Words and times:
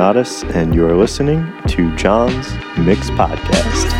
Ganotis, 0.00 0.42
and 0.54 0.74
you're 0.74 0.96
listening 0.96 1.52
to 1.68 1.94
John's 1.94 2.54
Mix 2.78 3.10
Podcast. 3.10 3.99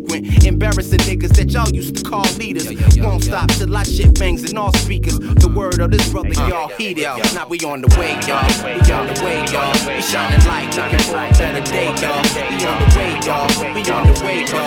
frequent. 0.07 0.45
Embarrassing 0.45 0.99
niggas 0.99 1.35
that 1.35 1.51
y'all 1.51 1.69
used 1.69 1.95
to 1.97 2.03
call 2.03 2.25
leaders. 2.37 2.67
Won't 2.97 3.23
stop 3.23 3.49
till 3.51 3.75
I 3.75 3.83
shit 3.83 4.17
bangs 4.19 4.49
in 4.49 4.57
all 4.57 4.73
speakers. 4.73 5.19
The 5.19 5.47
word 5.47 5.79
of 5.79 5.91
this 5.91 6.09
brother, 6.09 6.33
y'all 6.33 6.69
heat 6.69 6.97
it. 6.97 7.33
Now 7.33 7.47
we 7.47 7.59
on 7.59 7.81
the 7.81 7.87
way, 7.99 8.13
y'all. 8.27 8.47
We 8.63 8.91
on 8.91 9.07
the 9.07 9.21
way, 9.23 9.45
y'all. 9.51 9.73
We 9.87 10.01
shining 10.01 10.45
light, 10.47 10.75
looking 10.75 10.99
for 10.99 11.17
a 11.17 11.29
better 11.31 11.61
day, 11.71 11.87
y'all. 12.01 12.23
We 12.49 12.65
on 12.65 12.77
the 12.81 12.87
way, 12.97 13.11
y'all. 13.25 13.47
We 13.73 13.81
on 13.91 14.07
the 14.07 14.13
way, 14.23 14.45
y'all. 14.45 14.60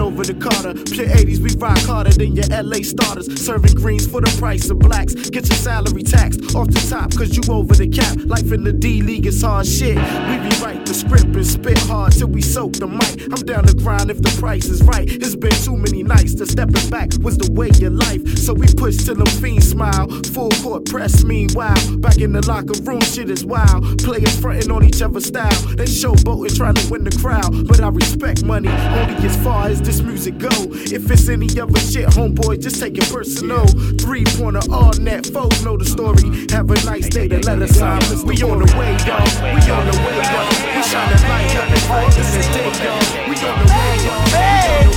Over 0.00 0.22
the 0.22 0.34
Carter. 0.34 0.74
Pure 0.74 1.08
80s, 1.08 1.40
we 1.40 1.50
rock 1.58 1.78
harder 1.78 2.10
than 2.10 2.36
your 2.36 2.46
LA 2.50 2.82
starters. 2.82 3.26
Serving 3.44 3.74
greens 3.74 4.06
for 4.06 4.20
the 4.20 4.30
price 4.38 4.70
of 4.70 4.78
blacks. 4.78 5.14
Get 5.14 5.48
your 5.48 5.58
salary 5.58 6.04
taxed 6.04 6.54
off 6.54 6.68
the 6.68 6.86
top, 6.88 7.10
cause 7.16 7.36
you 7.36 7.42
over 7.50 7.74
the 7.74 7.88
cap. 7.88 8.16
Life 8.24 8.52
in 8.52 8.62
the 8.62 8.72
D 8.72 9.02
League 9.02 9.26
is 9.26 9.42
hard 9.42 9.66
shit. 9.66 9.96
We 9.96 10.34
rewrite 10.38 10.86
the 10.86 10.94
script 10.94 11.34
and 11.34 11.46
spit 11.46 11.78
hard 11.90 12.12
till 12.12 12.28
we 12.28 12.42
soak 12.42 12.74
the 12.74 12.86
mic. 12.86 13.26
I'm 13.32 13.44
down 13.44 13.64
to 13.64 13.74
grind 13.74 14.10
if 14.10 14.22
the 14.22 14.30
price 14.38 14.66
is 14.66 14.82
right. 14.84 15.08
It's 15.10 15.34
been 15.34 15.50
too 15.66 15.76
many 15.76 16.04
nights 16.04 16.34
to 16.36 16.46
stepping 16.46 16.88
back 16.90 17.10
was 17.20 17.36
the 17.36 17.50
way 17.52 17.68
of 17.68 17.92
life. 17.92 18.38
So 18.38 18.54
we 18.54 18.66
push 18.68 18.96
till 18.98 19.16
them 19.16 19.26
fiends 19.26 19.70
smile. 19.70 20.08
Full 20.32 20.50
court 20.62 20.86
press, 20.86 21.24
meanwhile. 21.24 21.76
Back 21.98 22.18
in 22.18 22.32
the 22.32 22.46
locker 22.46 22.78
room, 22.82 23.00
shit 23.00 23.30
is 23.30 23.44
wild. 23.44 23.98
Players 23.98 24.38
fronting 24.38 24.70
on 24.70 24.84
each 24.84 25.02
other's 25.02 25.26
style. 25.26 25.58
They 25.74 25.84
showboating 25.84 26.56
trying 26.56 26.74
to 26.74 26.90
win 26.90 27.04
the 27.04 27.16
crowd. 27.18 27.66
But 27.66 27.80
I 27.80 27.88
respect 27.88 28.44
money 28.44 28.68
only 28.68 29.16
as 29.26 29.36
far 29.42 29.66
as 29.66 29.80
this 29.88 30.02
music 30.02 30.36
go. 30.36 30.52
If 30.92 31.10
it's 31.10 31.30
any 31.30 31.48
other 31.58 31.80
shit, 31.80 32.04
homeboy, 32.12 32.60
just 32.60 32.78
take 32.78 32.98
it 32.98 33.08
personal. 33.08 33.64
Three 33.96 34.24
pointer, 34.36 34.60
all 34.70 34.92
net, 35.00 35.24
foes 35.24 35.64
know 35.64 35.78
the 35.78 35.86
story. 35.88 36.28
Have 36.52 36.68
a 36.68 36.76
nice 36.84 37.08
day 37.08 37.26
to 37.26 37.40
let 37.48 37.62
us 37.62 37.80
out. 37.80 38.04
We 38.28 38.36
on 38.44 38.60
the 38.60 38.68
way, 38.76 38.92
y'all. 39.08 39.24
We 39.48 39.64
on 39.72 39.88
the 39.88 39.96
way, 40.04 40.20
y'all. 40.28 40.44
We 40.76 40.82
shining 40.84 41.24
light 41.24 41.56
up 41.56 41.72
the 41.72 41.80
all 41.88 42.04
this 42.12 42.36
day, 42.52 42.68
y'all. 42.84 43.00
We 43.32 43.34
on 43.40 43.56
the 43.56 43.66
way, 43.72 43.96
y'all. 44.04 44.28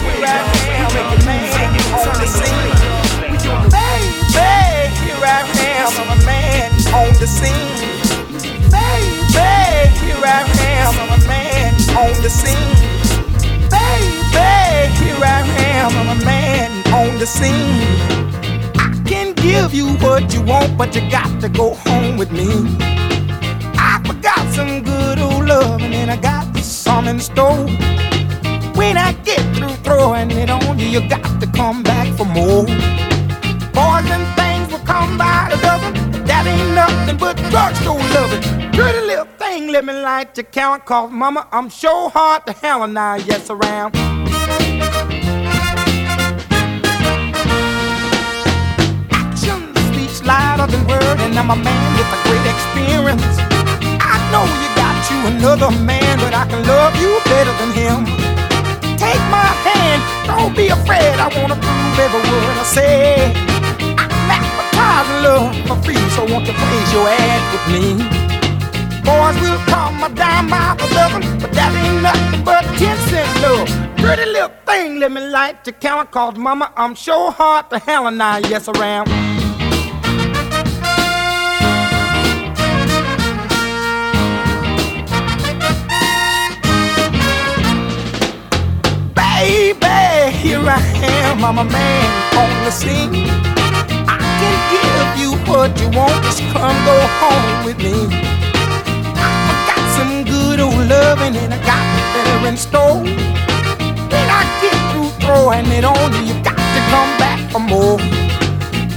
We 0.04 0.20
making 1.24 1.72
moves 1.72 2.04
on 2.12 2.20
the 2.20 2.28
scene. 2.28 2.76
We 3.32 3.40
on 3.48 3.64
the 3.64 3.72
way, 3.72 3.96
baby, 4.36 4.92
here 5.08 5.24
I 5.24 5.48
am, 5.72 5.92
I'm 6.04 6.12
a 6.12 6.26
man 6.28 6.68
on 6.92 7.16
the 7.16 7.28
scene. 7.32 7.80
Baby, 8.68 9.08
here 10.04 10.20
I 10.20 10.44
am, 10.68 10.92
I'm 11.00 11.16
a 11.16 11.28
man 11.32 11.72
on 11.96 12.12
the 12.24 12.30
scene. 12.30 12.91
Baby, 13.72 14.94
here 15.00 15.24
I 15.24 15.42
am, 15.72 15.92
I'm 16.00 16.22
a 16.22 16.26
man 16.26 16.72
on 16.94 17.18
the 17.20 17.26
scene. 17.26 17.82
I 18.76 18.90
can 19.06 19.34
give 19.34 19.74
you 19.74 19.88
what 19.98 20.34
you 20.34 20.42
want, 20.42 20.78
but 20.78 20.96
you 20.96 21.02
got 21.10 21.42
to 21.42 21.50
go 21.50 21.74
home 21.76 22.18
with 22.18 22.32
me. 22.32 22.50
I 23.78 24.02
forgot 24.06 24.42
some 24.54 24.84
good 24.84 25.20
old 25.20 25.46
love, 25.46 25.82
and 25.82 26.12
I 26.12 26.18
got 26.18 26.56
some 26.58 27.08
in 27.08 27.20
store. 27.20 27.68
When 28.76 28.98
I 28.98 29.14
get 29.24 29.42
through 29.56 29.76
throwing 29.86 30.32
it 30.32 30.50
on 30.50 30.80
you, 30.80 30.88
you 30.88 31.02
got 31.10 31.40
to 31.42 31.48
come 31.48 31.84
back 31.84 32.08
for 32.18 32.26
more. 32.26 32.66
Boys 33.78 34.10
and 34.16 34.26
things 34.40 34.72
will 34.72 34.86
come 34.86 35.18
by 35.18 35.48
the 35.52 35.58
dozen. 35.62 35.94
That 36.26 36.46
ain't 36.48 36.74
nothing 36.76 37.18
but 37.18 37.38
drugstore 37.50 38.00
loving. 38.16 38.42
Pretty 38.72 39.02
little 39.06 39.26
me 39.80 39.94
light 39.94 40.36
your 40.36 40.44
count, 40.44 40.84
cause 40.86 41.10
mama, 41.10 41.48
I'm 41.52 41.70
sure 41.70 42.10
hard 42.10 42.46
to 42.46 42.52
hell 42.52 42.84
and 42.84 43.00
I 43.00 43.18
yes 43.18 43.50
around. 43.50 43.96
louder 50.24 50.70
than 50.72 50.86
word, 50.88 51.18
and 51.24 51.34
I'm 51.40 51.50
a 51.50 51.56
man 51.56 51.88
with 51.98 52.06
a 52.14 52.20
great 52.28 52.46
experience. 52.46 53.36
I 53.98 54.16
know 54.30 54.44
you 54.62 54.70
got 54.76 54.96
you 55.10 55.18
another 55.34 55.72
man, 55.82 56.20
but 56.20 56.34
I 56.34 56.46
can 56.46 56.62
love 56.68 56.94
you 57.02 57.18
better 57.26 57.54
than 57.58 57.72
him. 57.74 58.00
Take 59.00 59.24
my 59.32 59.50
hand, 59.66 60.00
don't 60.28 60.56
be 60.56 60.68
afraid. 60.68 61.16
I 61.18 61.32
wanna 61.40 61.56
prove 61.56 61.98
every 62.06 62.22
word 62.30 62.58
I 62.60 62.66
say. 62.68 63.34
I'm 63.98 64.30
advertising 64.30 65.20
love 65.26 65.56
for 65.68 65.78
free, 65.82 66.04
so 66.12 66.22
won't 66.28 66.46
you 66.46 66.54
praise 66.54 66.94
your 66.94 67.08
ad 67.08 67.42
with 67.54 67.66
me? 67.74 68.11
Boys 69.12 69.38
will 69.42 69.60
call 69.72 69.92
my 69.92 70.08
dime 70.08 70.48
by 70.48 70.74
the 70.80 70.88
dozen, 70.96 71.22
but 71.42 71.52
that 71.52 71.72
ain't 71.84 72.02
nothing 72.02 72.44
but 72.46 72.64
ten 72.80 72.96
cent 73.10 73.30
love. 73.44 73.68
Pretty 73.98 74.26
little 74.32 74.56
thing, 74.66 75.00
let 75.02 75.12
me 75.12 75.20
light 75.20 75.68
your 75.68 75.74
count, 75.74 76.12
cause 76.12 76.38
mama, 76.38 76.72
I'm 76.78 76.96
sure 76.96 77.30
hard 77.30 77.70
to 77.72 77.80
hell 77.80 78.08
and 78.08 78.24
I 78.24 78.40
yes 78.52 78.70
around. 78.70 79.10
baby, 89.14 90.38
here 90.38 90.64
I 90.64 90.80
am, 91.20 91.44
I'm 91.44 91.58
a 91.58 91.66
man 91.66 92.08
on 92.42 92.64
the 92.64 92.72
scene. 92.72 93.28
I 94.08 94.18
can 94.40 94.58
give 94.74 95.10
you 95.22 95.32
what 95.52 95.70
you 95.82 95.90
want, 95.98 96.24
just 96.24 96.42
come 96.54 96.78
go 96.86 96.98
home 97.20 97.66
with 97.66 97.78
me. 97.80 98.32
Loving 101.22 101.38
and 101.44 101.54
I 101.54 101.58
got 101.66 101.84
better 102.14 102.48
in 102.48 102.58
store. 102.58 103.04
When 104.12 104.28
I 104.30 104.44
get 104.62 104.78
through 104.92 105.10
throwing 105.26 105.68
it 105.68 105.86
on 105.86 106.14
you, 106.14 106.34
you 106.34 106.44
got 106.44 106.58
to 106.58 106.82
come 106.94 107.12
back 107.18 107.40
for 107.52 107.60
more. 107.60 107.98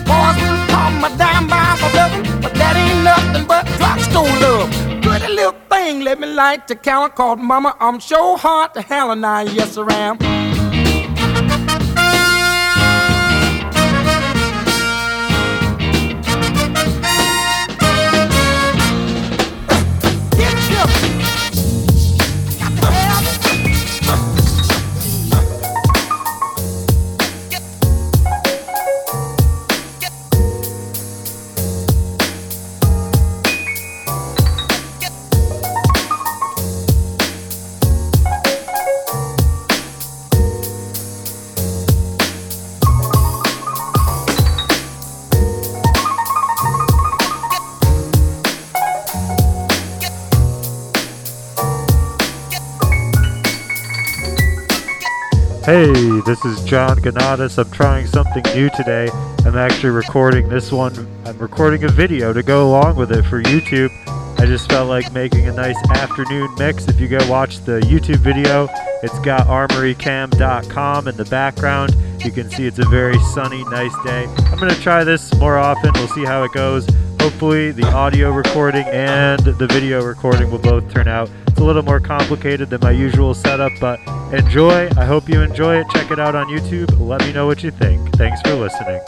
Boys 0.09 0.37
will 0.43 0.61
call 0.73 0.91
my 1.01 1.11
dime 1.17 1.49
by 1.49 1.77
for 1.81 1.91
love, 1.97 2.43
but 2.43 2.55
that 2.55 2.77
ain't 2.77 3.05
nothing 3.05 3.47
but 3.47 3.67
drugstore 3.79 4.25
love. 4.41 4.71
Pretty 5.03 5.33
little 5.33 5.57
thing, 5.71 6.01
let 6.01 6.19
me 6.19 6.27
light 6.27 6.67
the 6.69 6.77
counter 6.77 7.15
called 7.15 7.39
Mama. 7.39 7.77
I'm 7.81 7.99
sure 8.01 8.39
hard 8.39 8.75
to 8.75 8.83
hell 8.83 9.11
and 9.11 9.25
I, 9.25 9.43
yes, 9.43 9.77
I 9.77 9.93
am. 9.95 10.44
Hey, 55.65 55.91
this 56.27 56.45
is 56.45 56.63
John 56.65 56.99
Ganotis. 56.99 57.57
I'm 57.57 57.71
trying 57.71 58.07
something 58.07 58.43
new 58.55 58.69
today. 58.77 59.09
I'm 59.47 59.57
actually 59.57 59.93
recording 59.93 60.47
this 60.47 60.71
one. 60.71 61.09
I'm 61.25 61.39
recording 61.39 61.85
a 61.85 61.89
video 61.89 62.35
to 62.35 62.43
go 62.43 62.69
along 62.69 62.97
with 62.97 63.11
it 63.11 63.23
for 63.23 63.43
YouTube. 63.43 63.89
I 64.39 64.45
just 64.45 64.71
felt 64.71 64.91
like 64.91 65.11
making 65.15 65.49
a 65.49 65.53
nice 65.55 65.79
afternoon 65.93 66.55
mix. 66.59 66.87
If 66.87 67.01
you 67.01 67.09
go 67.09 67.19
watch 67.31 67.65
the 67.65 67.81
YouTube 67.81 68.19
video, 68.19 68.69
it's 69.03 69.19
got 69.21 69.47
armorycam.com 69.47 71.09
in 71.09 71.17
the 71.17 71.25
background. 71.25 71.97
You 72.23 72.31
can 72.31 72.51
see 72.51 72.67
it's 72.67 72.79
a 72.79 72.89
very 72.91 73.19
sunny, 73.33 73.65
nice 73.65 73.95
day. 74.05 74.27
I'm 74.27 74.59
going 74.59 74.71
to 74.71 74.81
try 74.83 75.03
this 75.03 75.35
more 75.37 75.57
often. 75.57 75.93
We'll 75.95 76.09
see 76.09 76.27
how 76.27 76.45
it 76.45 76.53
goes. 76.53 76.87
Hopefully, 77.25 77.73
the 77.73 77.87
audio 77.87 78.31
recording 78.31 78.85
and 78.89 79.41
the 79.41 79.67
video 79.67 80.05
recording 80.05 80.51
will 80.51 80.59
both 80.59 80.93
turn 80.93 81.09
out. 81.09 81.31
It's 81.47 81.59
a 81.59 81.65
little 81.65 81.83
more 81.83 81.99
complicated 81.99 82.69
than 82.69 82.83
my 82.83 82.91
usual 82.91 83.33
setup, 83.33 83.73
but 83.81 83.99
enjoy. 84.31 84.91
I 84.99 85.07
hope 85.07 85.27
you 85.31 85.41
enjoy 85.41 85.81
it. 85.81 85.87
Check 85.95 86.11
it 86.11 86.19
out 86.19 86.35
on 86.35 86.49
YouTube. 86.49 87.01
Let 87.01 87.23
me 87.23 87.33
know 87.33 87.47
what 87.47 87.63
you 87.63 87.71
think. 87.71 88.15
Thanks 88.17 88.43
for 88.43 88.55
listening. 88.55 89.01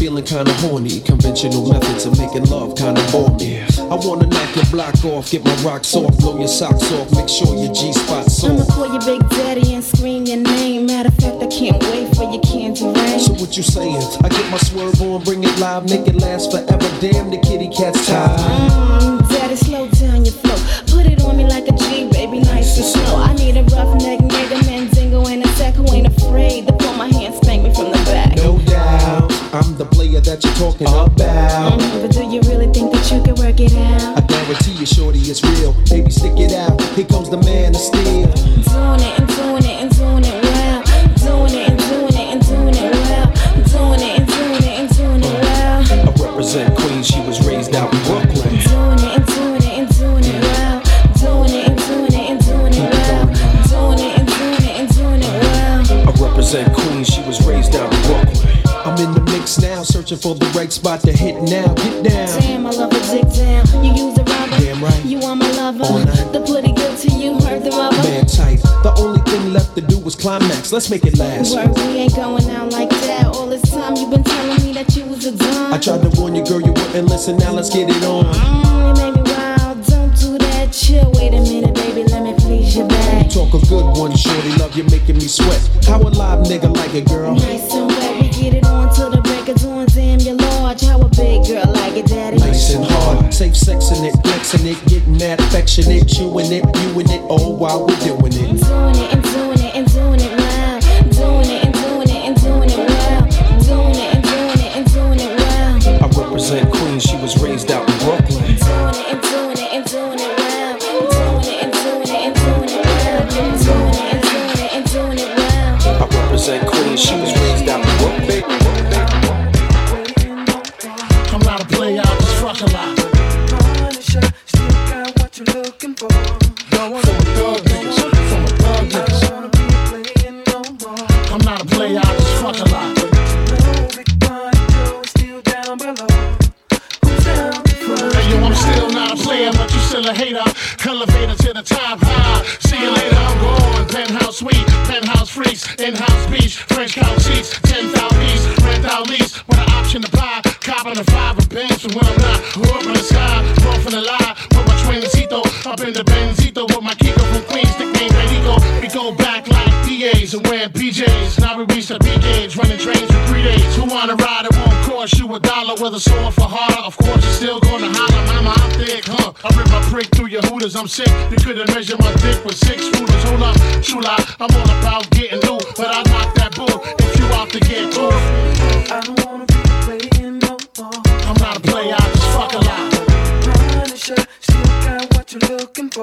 Feeling 0.00 0.24
kinda 0.24 0.52
horny. 0.64 1.00
Conventional 1.00 1.68
methods 1.68 2.06
of 2.06 2.18
making 2.18 2.44
love 2.46 2.74
kinda 2.74 3.04
bore 3.12 3.30
me. 3.36 3.60
I 3.78 3.94
wanna 3.94 4.26
knock 4.26 4.56
your 4.56 4.64
block 4.66 5.04
off, 5.04 5.30
get 5.30 5.44
my 5.44 5.54
rocks 5.56 5.94
off, 5.94 6.16
blow 6.18 6.38
your 6.38 6.48
socks 6.48 6.90
off, 6.92 7.12
make 7.12 7.28
sure 7.28 7.54
your 7.54 7.72
G 7.72 7.92
spot's 7.92 8.42
I'ma 8.42 8.64
call 8.64 8.88
your 8.88 9.04
big 9.04 9.28
daddy 9.28 9.74
and 9.74 9.84
scream 9.84 10.24
your 10.24 10.38
name. 10.38 10.86
Matter 10.86 11.08
of 11.08 11.14
fact, 11.16 11.42
I 11.42 11.46
can't 11.48 11.82
wait 11.92 12.16
for 12.16 12.24
your 12.32 12.40
candy 12.40 12.84
rain. 12.84 13.20
So 13.20 13.34
what 13.34 13.56
you 13.56 13.62
saying? 13.62 14.02
I 14.24 14.28
get 14.30 14.50
my 14.50 14.58
swerve 14.58 15.00
on, 15.02 15.22
bring 15.22 15.44
it 15.44 15.58
live, 15.58 15.84
make 15.88 16.06
it 16.08 16.16
last 16.16 16.50
forever. 16.50 16.90
Damn, 17.00 17.30
the 17.30 17.38
kitty 17.38 17.68
cat's 17.68 18.06
tired. 18.06 18.40
Mm, 18.40 19.28
daddy, 19.28 19.56
slow 19.56 19.86
down 19.88 20.24
your 20.24 20.34
flow. 20.34 20.56
Put 20.86 21.06
it 21.06 21.22
on 21.22 21.36
me 21.36 21.44
like 21.44 21.68
a 21.68 21.72
G, 21.72 22.08
baby, 22.08 22.40
nice 22.40 22.76
and 22.78 22.86
slow. 22.86 23.16
I 23.16 23.29
that 30.40 30.58
you're 30.58 30.70
talking 30.70 30.86
about. 30.86 31.10
Mm, 31.16 32.02
but 32.02 32.10
do 32.12 32.24
you 32.24 32.40
really 32.42 32.72
think 32.72 32.92
that 32.92 33.10
you 33.10 33.22
can 33.22 33.34
work 33.36 33.60
it 33.60 33.74
out? 33.74 34.16
I 34.16 34.20
guarantee 34.20 34.72
you, 34.72 34.86
shorty, 34.86 35.18
it's 35.20 35.42
real. 35.42 35.72
Baby, 35.88 36.10
stick 36.10 36.38
it 36.38 36.52
out. 36.52 36.80
Here 36.94 37.06
comes 37.06 37.30
the 37.30 37.38
man 37.38 37.74
of 37.74 37.80
steel. 37.80 38.19
For 60.20 60.34
the 60.34 60.46
right 60.56 60.72
spot 60.72 61.00
to 61.00 61.12
hit 61.12 61.34
now. 61.42 61.72
Get 61.74 62.04
down. 62.04 62.40
Damn, 62.40 62.66
I 62.66 62.70
love 62.70 62.92
a 62.92 63.00
dick 63.10 63.28
down. 63.32 63.84
You 63.84 63.92
use 63.92 64.18
a 64.18 64.24
rubber. 64.24 64.58
Damn 64.58 64.82
right. 64.84 65.04
You 65.04 65.20
are 65.22 65.34
my 65.34 65.50
lover. 65.52 65.84
All 65.84 65.98
night. 65.98 66.32
The 66.32 66.40
pretty 66.44 66.72
good 66.72 66.98
to 66.98 67.08
you, 67.16 67.38
heard 67.40 67.64
the 67.64 67.70
rubber. 67.70 67.96
Man 68.04 68.26
tight. 68.26 68.60
The 68.82 68.94
only 68.98 69.20
thing 69.22 69.52
left 69.52 69.74
to 69.76 69.80
do 69.80 69.98
was 69.98 70.14
climax. 70.14 70.72
Let's 70.72 70.90
make 70.90 71.04
it 71.04 71.18
last. 71.18 71.54
Word, 71.54 71.74
we 71.76 72.04
ain't 72.04 72.14
going 72.14 72.48
out 72.50 72.72
like 72.72 72.90
that. 72.90 73.26
All 73.26 73.46
this 73.46 73.62
time 73.70 73.96
you 73.96 74.08
been 74.10 74.24
telling 74.24 74.62
me 74.64 74.72
that 74.74 74.94
you 74.94 75.04
was 75.06 75.24
a 75.24 75.32
dumb. 75.32 75.72
I 75.72 75.78
tried 75.78 76.02
to 76.02 76.10
warn 76.20 76.34
you, 76.34 76.44
girl, 76.44 76.60
you 76.60 76.72
wouldn't 76.72 77.08
listen. 77.08 77.38
Now 77.38 77.52
let's 77.52 77.70
get 77.70 77.88
it 77.88 78.04
on. 78.04 78.24
Mm, 78.24 78.88
you 78.88 79.02
made 79.02 79.14
me 79.16 79.22
wild. 79.32 79.84
Don't 79.86 80.14
do 80.16 80.38
that. 80.38 80.72
Chill. 80.72 81.10
Wait 81.14 81.32
a 81.32 81.40
minute, 81.40 81.74
baby. 81.74 82.04
Let 82.04 82.22
me 82.22 82.34
please 82.34 82.76
your 82.76 82.88
back. 82.88 83.30
Talk 83.30 83.54
a 83.54 83.66
good 83.66 83.84
one, 83.96 84.14
shorty. 84.16 84.52
Love 84.58 84.76
you 84.76 84.84
making 84.84 85.16
me 85.16 85.28
sweat. 85.28 85.60
How 85.86 86.00
a 86.00 86.08
live 86.08 86.46
nigga 86.46 86.74
like 86.76 86.94
it, 86.94 87.06
girl? 87.08 87.34
Nice 87.34 87.72
Safe 93.40 93.54
sexing 93.54 94.04
it, 94.04 94.12
flexing 94.22 94.66
it, 94.66 94.76
getting 94.86 95.16
that 95.16 95.40
affectionate, 95.40 96.06
chewing 96.06 96.52
it, 96.52 96.62
viewing 96.76 97.08
it, 97.08 97.22
all 97.22 97.56
while 97.56 97.86
we're 97.86 97.96
doing 98.00 98.34
it. 98.34 98.60
Doing 98.60 98.96
it 98.96 99.14
and 99.14 99.22
doing 99.22 99.49
it 99.49 99.49
in-house 145.80 146.30
beach, 146.30 146.58
French 146.58 146.94
couch 146.94 147.22
seats, 147.22 147.58
10,000 147.62 148.09
up 155.80 155.86
in 155.86 155.94
the 155.94 156.04
Benzito, 156.04 156.66
with 156.68 156.82
my 156.82 156.94
Kiko 156.94 157.20
from 157.32 157.42
Queens, 157.48 157.72
nickname 157.78 158.12
Benito. 158.12 158.56
We 158.80 158.88
go 158.88 159.14
back 159.14 159.48
like 159.48 159.70
PAs 159.86 160.34
and 160.34 160.46
wearing 160.46 160.70
PJs. 160.70 161.40
Now 161.40 161.56
we 161.56 161.64
reach 161.74 161.88
the 161.88 161.98
peak 161.98 162.22
age, 162.24 162.56
running 162.56 162.78
trains 162.78 163.08
for 163.10 163.22
three 163.28 163.42
days. 163.42 163.76
Who 163.76 163.84
wanna 163.84 164.16
ride? 164.16 164.46
It 164.46 164.56
won't 164.56 164.76
cost 164.84 165.18
you 165.18 165.32
a 165.34 165.40
dollar 165.40 165.74
with 165.80 165.94
a 165.94 166.00
sword 166.00 166.34
for 166.34 166.48
harder. 166.48 166.82
Of 166.84 166.96
course, 166.96 167.22
you're 167.24 167.40
still 167.40 167.60
gonna 167.60 167.88
holler, 167.92 168.24
mama, 168.28 168.54
I'm 168.56 168.70
thick, 168.78 169.04
huh? 169.06 169.32
I 169.44 169.48
rip 169.56 169.68
my 169.70 169.80
prick 169.90 170.08
through 170.14 170.28
your 170.28 170.42
hooters, 170.42 170.76
I'm 170.76 170.88
sick. 170.88 171.12
You 171.30 171.36
couldn't 171.36 171.68
measure 171.74 171.96
my 171.98 172.12
dick 172.20 172.44
with 172.44 172.56
six 172.56 172.84
rulers. 172.92 173.22
Hold 173.24 173.42
up, 173.42 173.56
true 173.82 174.00
lie, 174.00 174.24
I'm 174.40 174.50
all 174.52 174.70
about 174.80 175.08
getting 175.10 175.40
loot, 175.48 175.64
but 175.76 175.88
I 175.88 176.02
knock 176.10 176.34
that 176.34 176.54
bull 176.56 176.80
if 176.98 177.18
you 177.18 177.24
out 177.38 177.48
to 177.50 177.60
get 177.60 177.92
cool. 177.94 178.12
I 178.92 179.00
don't 179.04 179.24
wanna 179.24 179.49
looking 185.70 185.90
for. 185.90 186.00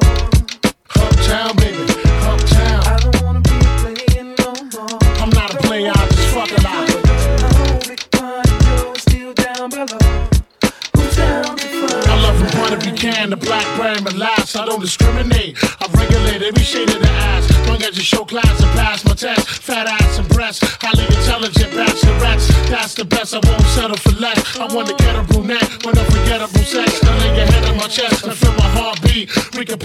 Uptown, 0.96 1.56
baby, 1.58 1.84
uptown. 2.24 2.80
I 2.88 3.00
don't 3.02 3.22
wanna 3.22 3.42
be 3.42 3.58
playing 3.82 4.36
no 4.40 4.54
more. 4.72 5.00
I'm 5.20 5.30
not 5.32 5.54
a 5.54 5.58
player, 5.58 5.92
I 5.94 6.08
just 6.08 6.28
fuck 6.34 6.52
a 6.52 6.62
lot. 6.64 6.88
Big 7.86 8.00
Pun, 8.12 8.46
you're 8.64 8.96
still 8.96 9.34
down 9.34 9.70
below. 9.70 10.00
Who's 10.96 11.16
down 11.18 11.58
to 11.58 11.68
front? 11.68 12.08
I 12.08 12.16
love 12.24 12.38
from 12.40 12.50
Buena 12.56 12.78
Buchanan 12.78 13.30
to 13.32 13.38
Blackberry 13.38 13.98
and 13.98 14.18
Lass. 14.18 14.56
I 14.56 14.66
don't 14.66 14.80
discriminate. 14.80 15.58
I 15.82 15.86
regulate 15.92 16.44
every 16.44 16.64
shade 16.64 16.90
of 16.90 17.02
the 17.02 17.10
ass. 17.10 17.68
Long 17.68 17.82
as 17.84 17.98
you 17.98 18.04
show 18.04 18.24
class 18.24 18.62
and 18.64 18.72
pass 18.80 19.04
my 19.04 19.16
test. 19.16 19.50
Fat 19.50 19.88
ass 19.88 20.18
and 20.18 20.30
breasts. 20.30 20.64
Highly 20.82 21.04
intelligent 21.08 21.74
bachelorettes. 21.74 22.48
That's 22.70 22.94
the 22.94 23.04
best. 23.04 23.34
I 23.34 23.40
won't 23.44 23.62
settle 23.76 23.98
for 23.98 24.16
less. 24.16 24.58
I 24.58 24.74
want 24.74 24.88
to 24.88 24.96
get 24.96 25.14
a 25.16 25.24
brunette 25.24 25.86
with 25.86 25.98
unforgettable 25.98 26.07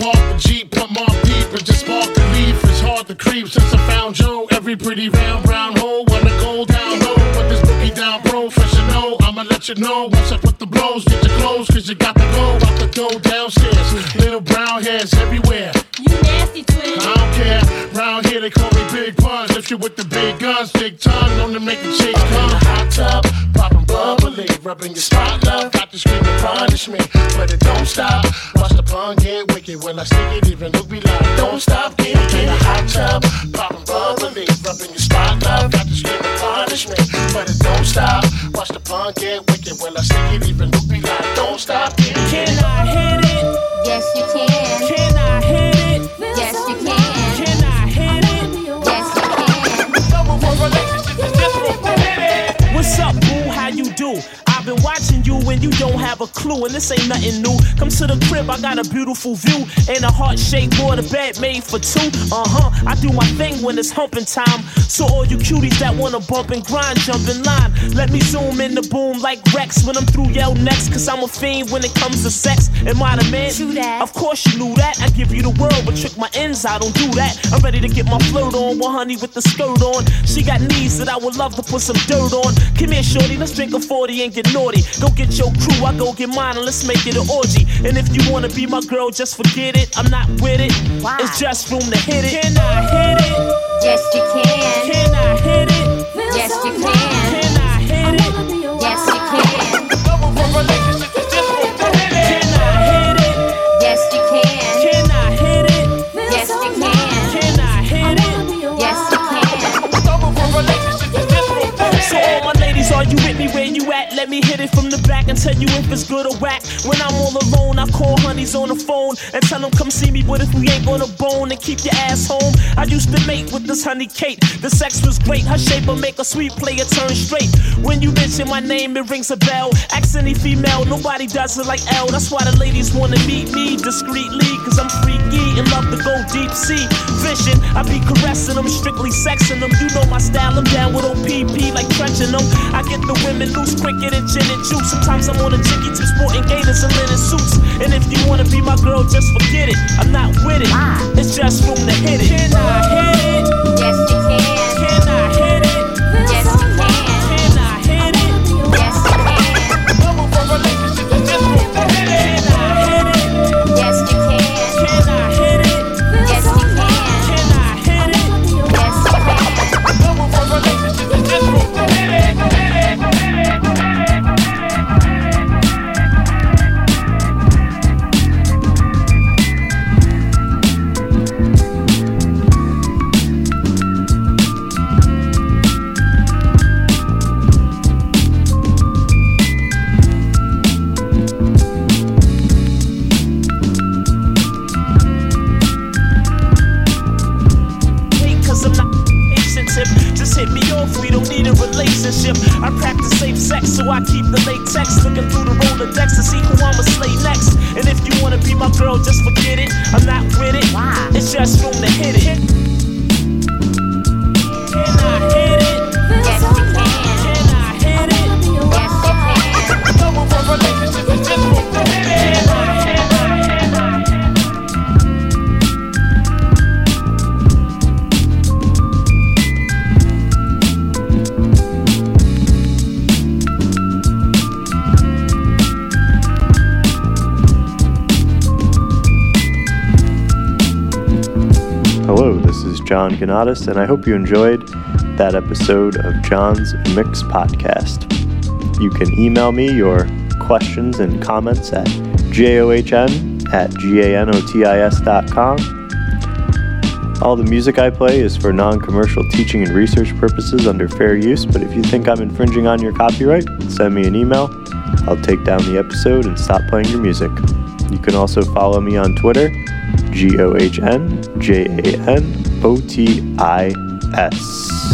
park 0.02 0.18
the 0.18 0.36
Jeep, 0.38 0.70
put 0.72 0.90
deep, 1.22 1.48
and 1.54 1.64
just 1.64 1.80
spark 1.86 2.12
the 2.12 2.24
leaf. 2.34 2.58
It's 2.64 2.80
hard 2.80 3.06
to 3.06 3.14
creep 3.14 3.46
since 3.48 3.72
I 3.72 3.78
found 3.86 4.16
Joe. 4.16 4.48
Every 4.50 4.76
pretty 4.76 5.08
round 5.08 5.44
brown 5.44 5.76
hole 5.76 6.04
wanna 6.08 6.34
go 6.42 6.64
down 6.64 6.98
low. 7.00 7.14
Put 7.36 7.48
this 7.48 7.62
boogie 7.62 7.94
down 7.94 8.20
professional. 8.22 9.16
I'ma 9.22 9.42
let 9.42 9.68
you 9.68 9.76
know 9.76 10.08
once 10.10 10.32
I 10.32 10.38
put 10.38 10.58
the 10.58 10.66
blows. 10.66 11.04
Get 11.04 11.22
your 11.22 11.36
clothes, 11.38 11.68
cause 11.68 11.88
you 11.88 11.94
got 11.94 12.16
to 12.16 12.26
go 12.38 12.46
out 12.66 12.76
the 12.80 12.88
door 12.92 13.14
downstairs. 13.20 14.16
Little 14.16 14.40
brown 14.40 14.82
hairs 14.82 15.14
everywhere. 15.14 15.70
You 16.00 16.14
nasty 16.22 16.64
twin. 16.64 16.98
I 16.98 17.14
don't 17.20 17.32
care. 17.40 17.62
Round 17.94 18.26
here 18.26 18.40
they 18.40 18.50
call 18.50 18.70
me 18.72 18.84
Big 18.92 19.16
Pun. 19.16 19.46
Lift 19.54 19.70
you 19.70 19.76
with 19.76 19.96
the 19.96 20.04
big 20.04 20.40
guns, 20.40 20.72
big 20.72 20.98
tongue, 20.98 21.30
known 21.36 21.52
to 21.52 21.60
make 21.60 21.80
the 21.82 21.92
chicks 21.92 22.22
come. 22.34 22.50
Hot 22.68 22.90
tub, 22.90 23.22
popping 23.54 23.84
bubbly, 23.84 24.48
rubbing 24.62 24.92
your 24.92 25.06
spot, 25.10 25.44
love. 25.44 25.70
Got 25.70 25.92
to 25.92 25.98
scream 25.98 26.24
and 26.24 26.42
punish 26.42 26.88
me, 26.88 26.98
but 27.36 27.52
it 27.52 27.60
don't 27.60 27.86
stop. 27.86 28.24
Watch 28.56 28.72
the 28.72 28.82
pun 28.82 29.16
get 29.16 29.51
when 29.82 29.98
I 29.98 30.04
stick 30.04 30.42
it. 30.42 30.48
Even 30.48 30.72
Luke 30.72 30.88
be 30.88 31.00
like, 31.00 31.36
don't 31.36 31.60
stop, 31.60 31.96
get 31.96 32.16
in 32.34 32.46
the 32.46 32.56
hot 32.62 32.88
tub, 32.88 33.22
popping 33.52 33.84
bubbly, 33.84 34.46
rubbing 34.64 34.90
your 34.90 34.98
spot, 34.98 35.42
love. 35.44 35.70
Got 35.72 35.86
to 35.86 35.94
scream 35.94 36.22
and 36.22 36.40
punish 36.40 36.86
but 36.86 37.50
it 37.50 37.58
don't 37.58 37.84
stop. 37.84 38.24
Watch 38.54 38.68
the 38.68 38.80
pun 38.80 39.12
get 39.16 39.40
wicked 39.50 39.80
when 39.80 39.96
I 39.96 40.02
stick 40.02 40.42
it. 40.42 40.48
Even 40.48 40.70
Luke 40.70 40.88
be 40.88 41.00
like, 41.00 41.34
don't 41.34 41.58
stop, 41.58 41.96
a 56.22 56.26
clue, 56.28 56.64
and 56.64 56.74
this 56.74 56.90
ain't 56.90 57.08
nothing 57.08 57.42
new. 57.42 57.56
Come 57.76 57.88
to 57.90 58.06
the 58.06 58.18
crib, 58.28 58.48
I 58.48 58.60
got 58.60 58.78
a 58.78 58.88
beautiful 58.88 59.34
view 59.34 59.66
and 59.88 60.04
a 60.04 60.10
heart 60.10 60.38
shaped 60.38 60.78
water 60.80 61.02
bed 61.02 61.40
made 61.40 61.64
for 61.64 61.78
two. 61.78 62.10
Uh 62.30 62.46
huh. 62.46 62.70
I 62.86 62.94
do 62.96 63.12
my 63.12 63.26
thing 63.36 63.62
when 63.62 63.78
it's 63.78 63.90
humping 63.90 64.24
time. 64.24 64.62
So 64.88 65.06
all 65.06 65.24
you 65.24 65.36
cuties 65.36 65.78
that 65.80 65.94
wanna 65.94 66.20
bump 66.20 66.50
and 66.50 66.64
grind, 66.64 66.98
jump 67.00 67.28
in 67.28 67.42
line. 67.42 67.72
Let 67.94 68.10
me 68.10 68.20
zoom 68.20 68.60
in 68.60 68.74
the 68.74 68.82
boom 68.82 69.20
like 69.20 69.40
Rex 69.52 69.84
when 69.84 69.96
I'm 69.96 70.06
through 70.06 70.30
yell 70.30 70.54
next, 70.54 70.90
cause 70.92 71.08
I'm 71.08 71.22
a 71.22 71.28
fiend 71.28 71.70
when 71.70 71.84
it 71.84 71.94
comes 71.94 72.22
to 72.22 72.30
sex. 72.30 72.70
Am 72.86 73.02
I 73.02 73.16
the 73.16 73.28
man? 73.30 74.02
Of 74.02 74.12
course 74.12 74.46
you 74.46 74.58
knew 74.58 74.74
that. 74.76 75.00
I 75.00 75.08
give 75.10 75.32
you 75.34 75.42
the 75.42 75.54
world, 75.60 75.82
but 75.84 75.96
trick 75.96 76.16
my 76.16 76.30
ends, 76.34 76.64
I 76.64 76.78
don't 76.78 76.94
do 76.94 77.08
that. 77.18 77.38
I'm 77.52 77.60
ready 77.60 77.80
to 77.80 77.88
get 77.88 78.06
my 78.06 78.18
flirt 78.30 78.54
on, 78.54 78.78
with 78.78 78.86
honey 78.86 79.16
with 79.16 79.34
the 79.34 79.42
skirt 79.42 79.82
on. 79.82 80.06
She 80.24 80.42
got 80.42 80.60
knees 80.60 80.98
that 80.98 81.08
I 81.08 81.16
would 81.16 81.36
love 81.36 81.54
to 81.56 81.62
put 81.62 81.80
some 81.80 81.96
dirt 82.06 82.32
on. 82.32 82.54
Come 82.76 82.92
here, 82.92 83.02
shorty, 83.02 83.36
let's 83.36 83.54
drink 83.54 83.74
a 83.74 83.80
40 83.80 84.22
and 84.24 84.32
get 84.32 84.52
naughty. 84.52 84.82
Go 85.00 85.08
get 85.10 85.36
your 85.38 85.52
crew, 85.60 85.84
I 85.84 85.96
go 85.96 86.11
get 86.16 86.28
mine, 86.28 86.56
and 86.56 86.64
let's 86.64 86.86
make 86.86 87.06
it 87.06 87.16
an 87.16 87.28
orgy. 87.30 87.66
And 87.86 87.96
if 87.96 88.08
you 88.14 88.22
wanna 88.32 88.48
be 88.48 88.66
my 88.66 88.80
girl, 88.82 89.10
just 89.10 89.36
forget 89.36 89.76
it. 89.76 89.96
I'm 89.96 90.10
not 90.10 90.28
with 90.40 90.60
it. 90.60 90.72
Why? 91.02 91.18
It's 91.20 91.38
just 91.38 91.70
room 91.70 91.80
to 91.80 91.98
hit 91.98 92.24
it. 92.24 92.42
Can 92.42 92.56
I 92.58 92.82
hit 92.92 93.20
it? 93.20 93.32
Yes, 93.82 94.02
you 94.14 94.22
can. 94.32 94.92
Can 94.92 95.14
I 95.14 95.40
hit 95.40 95.68
it? 95.70 96.06
Yes, 96.34 96.52
you 96.64 96.72
can. 96.72 96.82
Can 96.82 97.60
I 97.60 97.80
hit 97.80 98.14
it? 98.20 98.32
Yes, 98.80 99.06
you 99.06 99.20
can. 99.30 99.88
Can 100.36 100.91
and 115.32 115.40
tell 115.40 115.56
you 115.56 115.66
if 115.80 115.90
it's 115.90 116.04
good 116.04 116.26
or 116.26 116.36
whack. 116.36 116.62
When 116.84 117.00
I'm 117.00 117.14
all 117.16 117.32
alone, 117.32 117.78
I 117.78 117.88
call 117.88 118.20
honeys 118.20 118.54
on 118.54 118.68
the 118.68 118.76
phone 118.76 119.16
and 119.32 119.42
tell 119.48 119.60
them 119.60 119.70
come 119.70 119.90
see 119.90 120.10
me. 120.10 120.22
But 120.22 120.42
if 120.42 120.52
we 120.52 120.68
ain't 120.68 120.84
gonna 120.84 121.08
bone 121.16 121.50
and 121.50 121.58
keep 121.58 121.82
your 121.84 121.94
ass 122.04 122.28
home, 122.28 122.52
I 122.76 122.84
used 122.84 123.08
to 123.16 123.26
mate 123.26 123.50
with 123.50 123.64
this 123.66 123.82
honey 123.82 124.06
Kate. 124.06 124.38
The 124.60 124.68
sex 124.68 125.00
was 125.06 125.18
great, 125.18 125.44
her 125.44 125.56
shape 125.56 125.86
will 125.86 125.96
make 125.96 126.18
a 126.18 126.24
sweet 126.24 126.52
player 126.52 126.84
turn 126.84 127.16
straight. 127.16 127.48
When 127.80 128.02
you 128.02 128.12
mention 128.12 128.46
my 128.48 128.60
name, 128.60 128.94
it 128.98 129.08
rings 129.08 129.30
a 129.30 129.38
bell. 129.38 129.70
Ask 129.90 130.14
any 130.16 130.34
female, 130.34 130.84
nobody 130.84 131.26
does 131.26 131.56
it 131.56 131.66
like 131.66 131.80
L. 131.94 132.08
That's 132.08 132.30
why 132.30 132.44
the 132.44 132.54
ladies 132.58 132.92
wanna 132.94 133.18
meet 133.24 133.54
me 133.54 133.78
discreetly, 133.78 134.52
cause 134.68 134.78
I'm 134.78 134.90
freaky 135.00 135.56
and 135.56 135.64
love 135.72 135.88
to 135.88 135.98
go 136.04 136.12
deep 136.28 136.52
sea 136.52 136.84
fishing. 137.22 137.56
I 137.72 137.86
be 137.86 138.02
caressing 138.02 138.56
them, 138.56 138.68
strictly 138.68 139.10
sexing 139.10 139.60
them. 139.62 139.70
You 139.80 139.88
know 139.94 140.04
my 140.10 140.18
style, 140.18 140.58
I'm 140.58 140.64
down 140.76 140.92
with 140.92 141.06
OPP 141.06 141.72
like 141.72 141.88
trenching 141.96 142.34
them. 142.34 142.44
I 142.74 142.82
get 142.84 143.00
the 143.06 143.16
women 143.24 143.48
loose 143.54 143.78
quicker 143.78 144.10
than 144.10 144.26
gin 144.26 144.44
and 144.44 144.62
juice. 144.66 144.90
Sometimes 144.90 145.21
I'm 145.28 145.38
on 145.44 145.54
a 145.54 145.58
jiggy 145.58 145.90
tip 145.94 146.06
sporting 146.16 146.42
gators 146.48 146.82
and 146.82 146.92
linen 146.96 147.18
suits. 147.18 147.56
And 147.82 147.94
if 147.94 148.10
you 148.10 148.18
wanna 148.28 148.44
be 148.44 148.60
my 148.60 148.76
girl, 148.76 149.04
just 149.04 149.32
forget 149.32 149.68
it. 149.68 149.76
I'm 149.98 150.10
not 150.10 150.30
with 150.44 150.62
it. 150.62 150.68
Ah. 150.70 150.98
It's 151.14 151.36
just 151.36 151.64
room 151.64 151.76
to 151.76 151.92
hit 151.92 152.20
it. 152.20 152.28
Can 152.28 152.54
I 152.54 153.14
hit 153.14 153.46
it? 153.46 153.78
Yes, 153.78 153.96
you. 154.10 154.18
Can 154.28 154.51
It's 211.84 211.96
just 211.96 212.21
John 242.92 243.12
Ganotis, 243.12 243.68
and 243.68 243.80
I 243.80 243.86
hope 243.86 244.06
you 244.06 244.14
enjoyed 244.14 244.68
that 245.16 245.34
episode 245.34 245.96
of 246.04 246.12
John's 246.20 246.74
Mix 246.94 247.22
Podcast. 247.22 248.02
You 248.82 248.90
can 248.90 249.18
email 249.18 249.50
me 249.50 249.72
your 249.72 250.06
questions 250.38 251.00
and 251.00 251.22
comments 251.22 251.72
at 251.72 251.86
john 252.32 252.70
at 253.50 253.70
ganotis.com. 253.80 255.58
All 257.22 257.34
the 257.34 257.44
music 257.44 257.78
I 257.78 257.88
play 257.88 258.20
is 258.20 258.36
for 258.36 258.52
non 258.52 258.78
commercial 258.78 259.26
teaching 259.30 259.62
and 259.62 259.74
research 259.74 260.14
purposes 260.18 260.66
under 260.66 260.86
fair 260.86 261.16
use, 261.16 261.46
but 261.46 261.62
if 261.62 261.74
you 261.74 261.82
think 261.82 262.08
I'm 262.08 262.20
infringing 262.20 262.66
on 262.66 262.82
your 262.82 262.92
copyright, 262.92 263.46
send 263.70 263.94
me 263.94 264.06
an 264.06 264.14
email. 264.14 264.50
I'll 265.08 265.22
take 265.22 265.42
down 265.44 265.64
the 265.64 265.78
episode 265.78 266.26
and 266.26 266.38
stop 266.38 266.60
playing 266.68 266.88
your 266.88 267.00
music. 267.00 267.30
You 267.90 267.98
can 267.98 268.14
also 268.14 268.42
follow 268.52 268.82
me 268.82 268.98
on 268.98 269.16
Twitter, 269.16 269.48
G 270.10 270.38
O 270.38 270.56
H 270.56 270.78
N 270.78 271.40
J 271.40 271.64
A 271.64 271.98
N 272.06 272.51
O 272.64 272.76
T 272.76 273.20
I 273.38 273.72
S. 274.14 274.91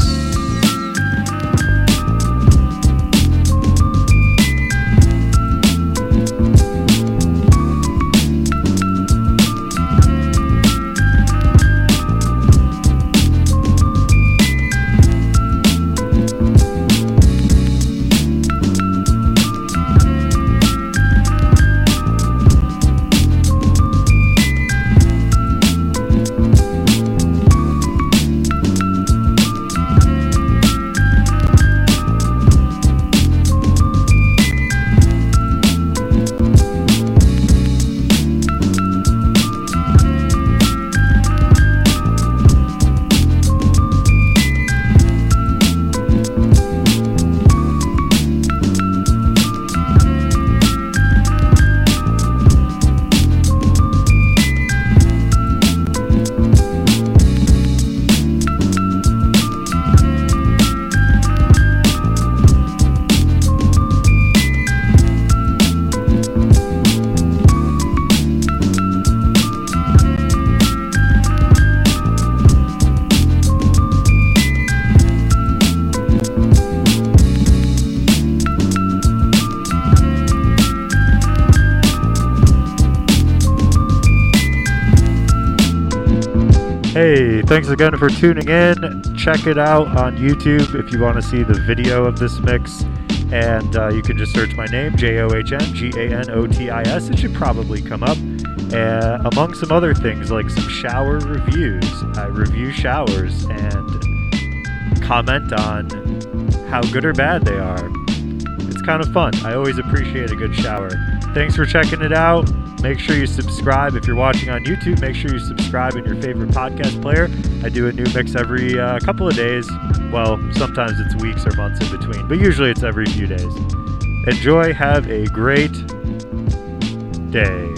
thanks 87.49 87.69
again 87.69 87.97
for 87.97 88.11
tuning 88.11 88.47
in. 88.47 89.17
Check 89.17 89.47
it 89.47 89.57
out 89.57 89.89
on 89.97 90.19
YouTube 90.19 90.75
if 90.75 90.93
you 90.93 91.01
want 91.01 91.17
to 91.17 91.23
see 91.23 91.43
the 91.43 91.59
video 91.67 92.05
of 92.05 92.19
this 92.19 92.39
mix. 92.41 92.83
And 93.33 93.75
uh, 93.75 93.89
you 93.89 94.03
can 94.03 94.19
just 94.19 94.35
search 94.35 94.55
my 94.55 94.67
name, 94.67 94.95
J 94.97 95.21
O 95.21 95.33
H 95.33 95.53
N 95.53 95.75
G 95.75 95.91
A 95.97 96.19
N 96.19 96.31
O 96.31 96.47
T 96.47 96.69
I 96.69 96.83
S. 96.83 97.09
It 97.09 97.19
should 97.19 97.35
probably 97.35 97.81
come 97.81 98.03
up. 98.03 98.19
Uh, 98.73 99.19
among 99.33 99.55
some 99.55 99.73
other 99.73 99.95
things, 99.95 100.31
like 100.31 100.51
some 100.51 100.69
shower 100.69 101.21
reviews. 101.21 101.91
I 102.19 102.27
review 102.27 102.71
showers 102.71 103.47
and 103.47 105.03
comment 105.03 105.53
on 105.55 105.89
how 106.69 106.83
good 106.83 107.07
or 107.07 107.15
bad 107.15 107.47
they 107.47 107.59
are. 107.59 107.98
Kind 108.89 109.03
of 109.03 109.13
fun. 109.13 109.35
I 109.45 109.53
always 109.53 109.77
appreciate 109.77 110.31
a 110.31 110.35
good 110.35 110.55
shower. 110.55 110.89
Thanks 111.35 111.55
for 111.55 111.67
checking 111.67 112.01
it 112.01 112.11
out. 112.11 112.51
Make 112.81 112.99
sure 112.99 113.15
you 113.17 113.27
subscribe 113.27 113.97
if 113.97 114.07
you're 114.07 114.17
watching 114.17 114.49
on 114.49 114.65
YouTube. 114.65 114.99
Make 115.03 115.15
sure 115.15 115.31
you 115.31 115.39
subscribe 115.39 115.97
in 115.97 116.07
your 116.07 116.15
favorite 116.23 116.53
podcast 116.53 117.03
player. 117.03 117.29
I 117.63 117.69
do 117.69 117.89
a 117.89 117.93
new 117.93 118.07
mix 118.15 118.35
every 118.35 118.81
uh, 118.81 118.99
couple 119.01 119.29
of 119.29 119.37
days. 119.37 119.71
Well, 120.11 120.39
sometimes 120.53 120.99
it's 121.01 121.23
weeks 121.23 121.47
or 121.47 121.55
months 121.55 121.85
in 121.85 121.99
between, 121.99 122.27
but 122.29 122.39
usually 122.39 122.71
it's 122.71 122.83
every 122.83 123.05
few 123.05 123.27
days. 123.27 123.55
Enjoy. 124.27 124.73
Have 124.73 125.07
a 125.11 125.27
great 125.27 125.75
day. 127.31 127.78